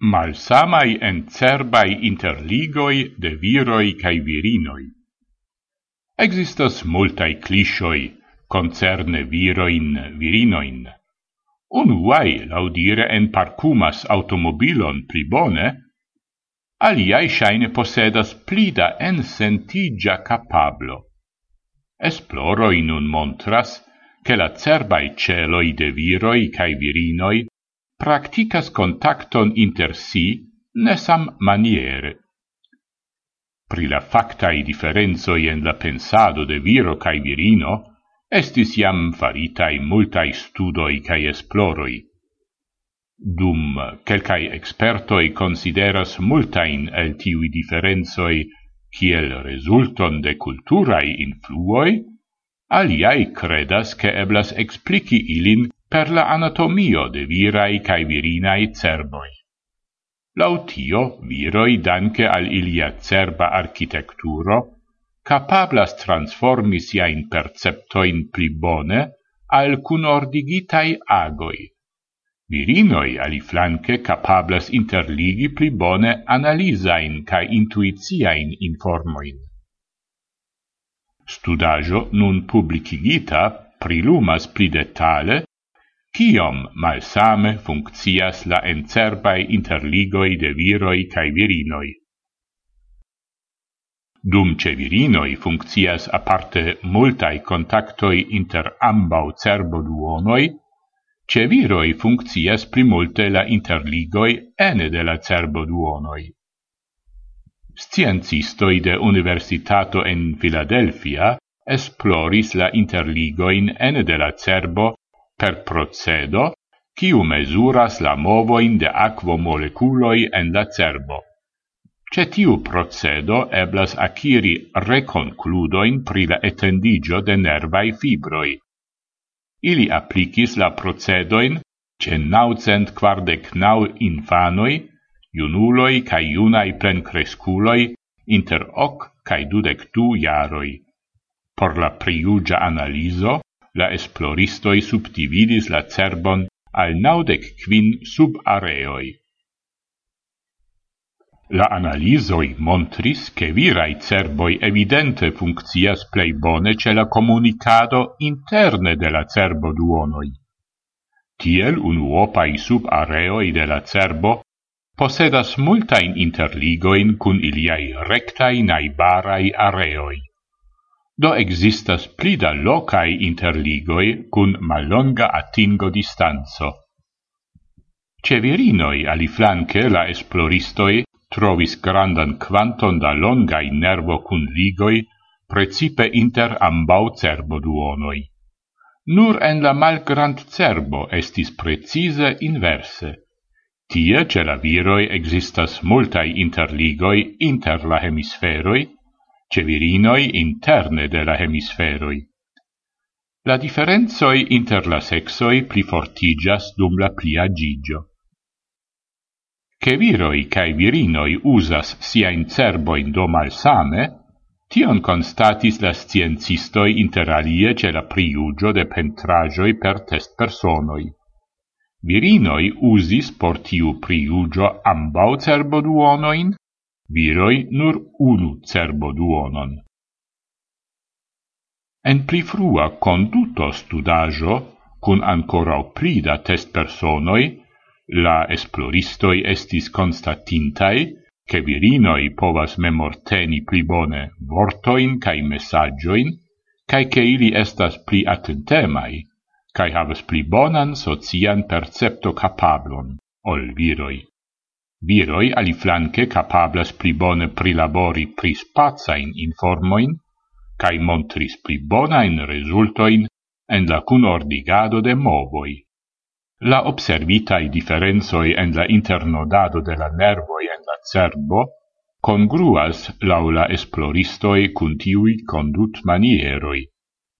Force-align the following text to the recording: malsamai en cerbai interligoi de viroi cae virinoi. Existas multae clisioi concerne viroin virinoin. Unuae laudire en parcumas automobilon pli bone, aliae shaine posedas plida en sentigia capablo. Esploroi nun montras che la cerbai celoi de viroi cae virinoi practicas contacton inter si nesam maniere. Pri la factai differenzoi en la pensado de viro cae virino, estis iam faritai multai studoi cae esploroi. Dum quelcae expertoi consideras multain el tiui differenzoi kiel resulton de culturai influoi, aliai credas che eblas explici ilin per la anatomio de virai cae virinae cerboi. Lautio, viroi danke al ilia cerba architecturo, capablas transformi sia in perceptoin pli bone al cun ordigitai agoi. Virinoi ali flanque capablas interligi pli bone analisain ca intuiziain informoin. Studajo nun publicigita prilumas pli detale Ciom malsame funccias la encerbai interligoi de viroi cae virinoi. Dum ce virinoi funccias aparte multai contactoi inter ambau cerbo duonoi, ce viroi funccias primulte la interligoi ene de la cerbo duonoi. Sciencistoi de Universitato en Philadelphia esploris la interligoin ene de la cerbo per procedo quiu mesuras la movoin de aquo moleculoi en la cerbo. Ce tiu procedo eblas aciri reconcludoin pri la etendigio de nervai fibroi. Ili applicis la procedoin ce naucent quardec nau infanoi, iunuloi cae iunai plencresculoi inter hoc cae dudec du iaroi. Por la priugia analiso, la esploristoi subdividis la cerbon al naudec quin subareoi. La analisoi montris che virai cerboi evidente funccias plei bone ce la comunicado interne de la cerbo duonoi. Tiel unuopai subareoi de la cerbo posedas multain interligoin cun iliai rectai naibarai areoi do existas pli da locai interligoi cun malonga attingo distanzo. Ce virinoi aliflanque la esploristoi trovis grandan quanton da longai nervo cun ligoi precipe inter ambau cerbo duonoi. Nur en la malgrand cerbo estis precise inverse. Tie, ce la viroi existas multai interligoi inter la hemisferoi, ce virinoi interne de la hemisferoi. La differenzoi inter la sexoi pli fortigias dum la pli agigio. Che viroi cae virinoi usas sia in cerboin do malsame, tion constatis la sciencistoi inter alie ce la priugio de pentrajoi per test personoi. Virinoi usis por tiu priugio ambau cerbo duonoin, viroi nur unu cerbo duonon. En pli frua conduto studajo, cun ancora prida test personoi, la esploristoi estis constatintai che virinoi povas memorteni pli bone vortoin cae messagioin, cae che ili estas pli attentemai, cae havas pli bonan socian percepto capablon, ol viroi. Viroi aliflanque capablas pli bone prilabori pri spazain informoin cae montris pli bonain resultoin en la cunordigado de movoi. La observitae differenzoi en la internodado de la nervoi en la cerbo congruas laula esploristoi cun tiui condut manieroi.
malsamai 0.00 0.98
en 1.00 1.26
cerbai 1.26 1.98
interligoi 2.06 3.14
de 3.18 3.34
viroi 3.34 3.94
cae 3.98 4.20
virinoi. 4.20 4.86
Existas 6.18 6.84
multae 6.84 7.34
clisioi 7.42 8.14
concerne 8.48 9.24
viroin 9.24 10.18
virinoin. 10.18 10.86
Unuae 11.70 12.46
laudire 12.46 13.08
en 13.10 13.28
parcumas 13.30 14.06
automobilon 14.08 15.04
pli 15.08 15.24
bone, 15.24 15.66
aliae 16.80 17.28
shaine 17.28 17.68
posedas 17.68 18.34
plida 18.46 18.96
en 19.00 19.22
sentigia 19.22 20.22
capablo. 20.22 21.02
Esploroi 21.98 22.82
nun 22.82 23.06
montras 23.06 23.84
che 24.22 24.36
la 24.36 24.54
cerbai 24.54 25.14
celoi 25.16 25.74
de 25.74 25.90
viroi 25.90 26.50
cae 26.50 26.74
virinoi 26.74 27.47
practicas 27.98 28.70
contacton 28.70 29.52
inter 29.56 29.94
si 29.94 30.26
nesam 30.74 31.36
maniere. 31.40 32.12
Pri 33.68 33.88
la 33.90 34.00
factai 34.00 34.62
differenzoi 34.62 35.48
en 35.52 35.64
la 35.66 35.74
pensado 35.74 36.44
de 36.44 36.58
viro 36.60 36.94
cae 36.96 37.18
virino, 37.20 37.72
estis 38.30 38.76
iam 38.78 39.12
faritai 39.12 39.80
multai 39.80 40.30
studoi 40.32 41.00
cae 41.08 41.26
esploroi. 41.32 41.96
Dum 43.18 43.74
quelcae 44.06 44.46
expertoi 44.58 45.32
consideras 45.34 46.18
multain 46.20 46.86
el 47.02 47.16
tiui 47.18 47.50
differenzoi 47.50 48.44
kiel 48.94 49.32
resulton 49.42 50.20
de 50.22 50.36
culturai 50.36 51.16
influoi, 51.26 51.98
aliai 52.70 53.32
credas 53.32 53.96
che 53.96 54.14
eblas 54.22 54.54
explici 54.56 55.18
ilin 55.36 55.66
per 55.88 56.10
la 56.10 56.28
anatomio 56.28 57.08
de 57.08 57.24
virai 57.24 57.80
cae 57.80 58.04
virinae 58.04 58.72
cerboi. 58.72 59.30
Lautio, 60.38 61.18
viroi 61.22 61.80
danke 61.80 62.26
al 62.28 62.46
ilia 62.46 62.98
cerba 63.00 63.50
architecturo, 63.50 64.58
capablas 65.22 65.96
transformi 65.96 66.78
sia 66.78 67.06
in 67.06 67.26
perceptoin 67.26 68.28
pli 68.28 68.50
bone 68.50 69.00
al 69.46 69.80
cun 69.80 70.04
ordigitai 70.04 70.96
agoi. 71.04 71.72
Virinoi 72.48 73.18
ali 73.18 73.40
flanque 73.40 74.00
capablas 74.00 74.68
interligi 74.68 75.50
pli 75.52 75.70
bone 75.70 76.22
analisain 76.24 77.24
ca 77.24 77.40
intuiziain 77.40 78.54
informoin. 78.60 79.36
Studajo 81.24 82.08
nun 82.12 82.44
publicigita 82.44 83.42
prilumas 83.78 84.48
pli 84.48 84.68
detale 84.68 85.44
Ciom 86.14 86.68
malsame 86.74 87.58
funccias 87.58 88.46
la 88.46 88.60
encerbai 88.64 89.46
interligoi 89.54 90.36
de 90.36 90.52
viroi 90.52 91.06
cae 91.06 91.30
virinoi. 91.30 91.90
Dum 94.20 94.56
ce 94.56 94.74
virinoi 94.74 95.36
funccias 95.36 96.08
aparte 96.08 96.78
multai 96.82 97.40
contactoi 97.40 98.26
inter 98.30 98.76
ambau 98.80 99.32
cerbo 99.36 99.80
duonoi, 99.80 100.50
ce 101.24 101.46
viroi 101.46 101.92
funccias 101.92 102.66
primulte 102.66 103.28
la 103.28 103.44
interligoi 103.46 104.52
ene 104.56 104.88
de 104.88 105.02
la 105.02 105.18
cerbo 105.18 105.64
duonoi. 105.64 106.32
Sciencistoi 107.74 108.80
de 108.80 108.96
Universitato 108.96 110.04
en 110.04 110.36
Philadelphia 110.36 111.36
esploris 111.64 112.54
la 112.54 112.70
interligoin 112.72 113.76
ene 113.78 114.02
de 114.02 114.16
la 114.16 114.32
cerbo 114.36 114.96
per 115.38 115.62
procedo 115.62 116.52
quiu 116.98 117.22
mesuras 117.22 118.00
la 118.02 118.14
movoin 118.16 118.78
de 118.82 118.88
aquo 119.06 119.36
moleculoi 119.38 120.26
en 120.34 120.50
la 120.56 120.64
cerbo. 120.76 121.18
Ce 122.12 122.24
tiu 122.34 122.56
procedo 122.68 123.38
eblas 123.62 123.94
aciri 124.06 124.54
reconcludoin 124.88 126.02
pri 126.08 126.26
la 126.26 126.38
etendigio 126.50 127.20
de 127.20 127.36
nervai 127.36 127.92
fibroi. 128.00 128.56
Ili 129.70 129.86
applicis 130.00 130.56
la 130.56 130.70
procedoin 130.80 131.60
ce 132.02 132.18
naucent 132.18 132.94
quardec 132.98 133.54
nau 133.54 133.86
infanoi, 134.08 134.74
iunuloi 135.38 136.02
cae 136.10 136.24
iunai 136.34 136.70
plencresculoi 136.80 137.92
inter 138.26 138.66
hoc 138.74 139.10
cae 139.28 139.44
dudec 139.50 139.90
du 139.94 140.14
iaroi. 140.16 140.72
Por 141.58 141.78
la 141.78 141.90
priugia 141.90 142.58
analiso, 142.70 143.40
la 143.74 143.90
esploristoi 143.92 144.80
subdividis 144.80 145.68
la 145.68 145.82
cerbon 145.86 146.46
al 146.72 146.94
naudec 146.96 147.54
quin 147.64 147.98
subareoi. 148.02 149.08
La 151.50 151.64
analisoi 151.64 152.54
montris 152.58 153.32
che 153.32 153.52
virai 153.52 153.98
cerboi 153.98 154.58
evidente 154.60 155.32
funccias 155.32 156.06
plei 156.08 156.34
bone 156.34 156.74
ce 156.76 156.92
la 156.92 157.06
comunicado 157.08 158.16
interne 158.18 158.96
de 158.96 159.08
la 159.08 159.24
cerbo 159.24 159.72
duonoi. 159.72 160.30
Tiel 161.36 161.78
unuopai 161.78 162.58
subareoi 162.58 163.50
de 163.52 163.64
la 163.64 163.80
cerbo 163.82 164.42
posedas 164.94 165.56
multain 165.56 166.12
interligoin 166.16 167.16
cun 167.16 167.38
iliai 167.40 167.94
rectai 168.10 168.62
naibarai 168.62 169.52
areoi 169.54 170.27
do 171.18 171.34
existas 171.34 172.06
pli 172.18 172.36
da 172.36 172.52
locai 172.52 173.26
interligoi 173.26 174.28
cun 174.30 174.56
malonga 174.60 175.26
attingo 175.40 175.90
distanzo. 175.90 176.68
Ce 178.22 178.38
virinoi 178.38 179.04
aliflanque 179.04 179.88
la 179.88 180.06
esploristoi 180.06 181.02
trovis 181.34 181.80
grandan 181.80 182.36
quanton 182.38 182.98
da 182.98 183.12
longai 183.12 183.70
nervo 183.70 184.22
cun 184.22 184.44
ligoi 184.56 185.02
precipe 185.46 186.08
inter 186.12 186.56
ambau 186.60 187.10
cerbo 187.14 187.58
duonoi. 187.58 188.20
Nur 189.16 189.42
en 189.42 189.62
la 189.62 189.72
malgrand 189.72 190.38
cerbo 190.54 191.08
estis 191.10 191.50
precise 191.50 192.36
inverse. 192.40 193.10
Tie, 193.88 194.26
ce 194.30 194.44
la 194.44 194.56
viroi 194.56 195.08
existas 195.18 195.80
multai 195.82 196.38
interligoi 196.44 197.36
inter 197.38 197.86
la 197.88 197.98
hemisferoi, 198.04 198.97
ce 199.50 199.62
virinoi 199.62 200.38
interne 200.38 201.08
de 201.08 201.22
la 201.24 201.38
hemisferoi. 201.38 202.20
La 203.48 203.56
differenzoi 203.56 204.52
inter 204.52 204.86
la 204.86 205.00
sexoi 205.00 205.64
pli 205.64 205.82
fortigias 205.82 206.74
dum 206.76 206.98
la 206.98 207.08
pli 207.10 207.38
agigio. 207.38 208.10
Che 209.78 209.96
viroi 209.96 210.48
cae 210.48 210.74
virinoi 210.74 211.38
usas 211.44 211.96
sia 211.98 212.28
in 212.28 212.46
cerboin 212.48 213.10
do 213.10 213.26
malsame, 213.26 214.02
tion 214.68 215.00
constatis 215.00 215.80
la 215.80 215.94
sciencistoi 215.94 217.00
inter 217.00 217.30
alie 217.30 217.74
ce 217.74 217.90
la 217.90 218.02
priugio 218.02 218.72
de 218.72 218.84
pentrajoi 218.86 219.78
per 219.78 220.04
test 220.04 220.34
personoi. 220.36 221.08
Virinoi 222.02 222.74
usis 222.92 223.32
por 223.32 223.60
tiu 223.60 223.98
priugio 223.98 224.80
ambau 224.84 225.38
cerbo 225.38 225.80
duonoin, 225.80 226.52
viroi 227.16 227.66
nur 227.70 228.00
unu 228.18 228.50
cerbo 228.70 229.12
duonon. 229.12 229.76
En 232.10 232.24
pli 232.24 232.42
frua 232.42 232.90
conduto 233.06 233.70
studajo, 233.70 234.54
cun 235.00 235.22
ancora 235.22 235.78
prida 235.98 236.38
test 236.38 236.72
personoi, 236.72 237.44
la 238.24 238.46
esploristoi 238.48 239.42
estis 239.44 239.90
constatintai 239.90 241.00
che 241.48 241.60
virinoi 241.60 242.34
povas 242.34 242.76
memorteni 242.76 243.62
pli 243.64 243.82
bone 243.84 244.22
vortoin 244.52 245.18
cae 245.18 245.42
messagioin, 245.42 246.28
cae 246.86 247.08
che 247.08 247.22
ili 247.34 247.50
estas 247.54 247.98
pli 248.04 248.24
attentemai, 248.24 249.24
cae 249.72 249.92
havas 249.92 250.22
pli 250.22 250.42
bonan 250.44 250.94
socian 250.94 251.66
percepto 251.66 252.32
capablon, 252.32 253.16
ol 253.44 253.72
viroi. 253.72 254.18
Viroi 255.00 255.52
aliflanque 255.52 256.26
capablas 256.26 256.92
pli 256.92 257.12
bone 257.12 257.48
prilabori 257.48 258.26
pri 258.34 258.54
spazain 258.54 259.30
informoin 259.34 260.10
cae 260.76 260.98
montris 260.98 261.60
pli 261.62 261.78
bonain 261.78 262.44
resultoin 262.46 263.26
en 263.68 263.86
la 263.86 264.00
cunordigado 264.02 265.00
de 265.00 265.14
movoi. 265.14 265.74
La 266.70 266.82
observitae 266.88 267.68
differenzoi 267.68 268.54
en 268.56 268.74
la 268.74 268.86
internodado 268.88 269.80
de 269.80 269.94
la 269.96 270.08
nervoi 270.08 270.64
en 270.74 270.82
la 270.90 270.96
cerbo 271.12 271.66
congruas 272.20 273.16
laula 273.20 273.68
esploristoi 273.70 274.72
cun 274.72 274.96
tiui 274.98 275.36
condut 275.44 276.00
manieroi. 276.04 276.82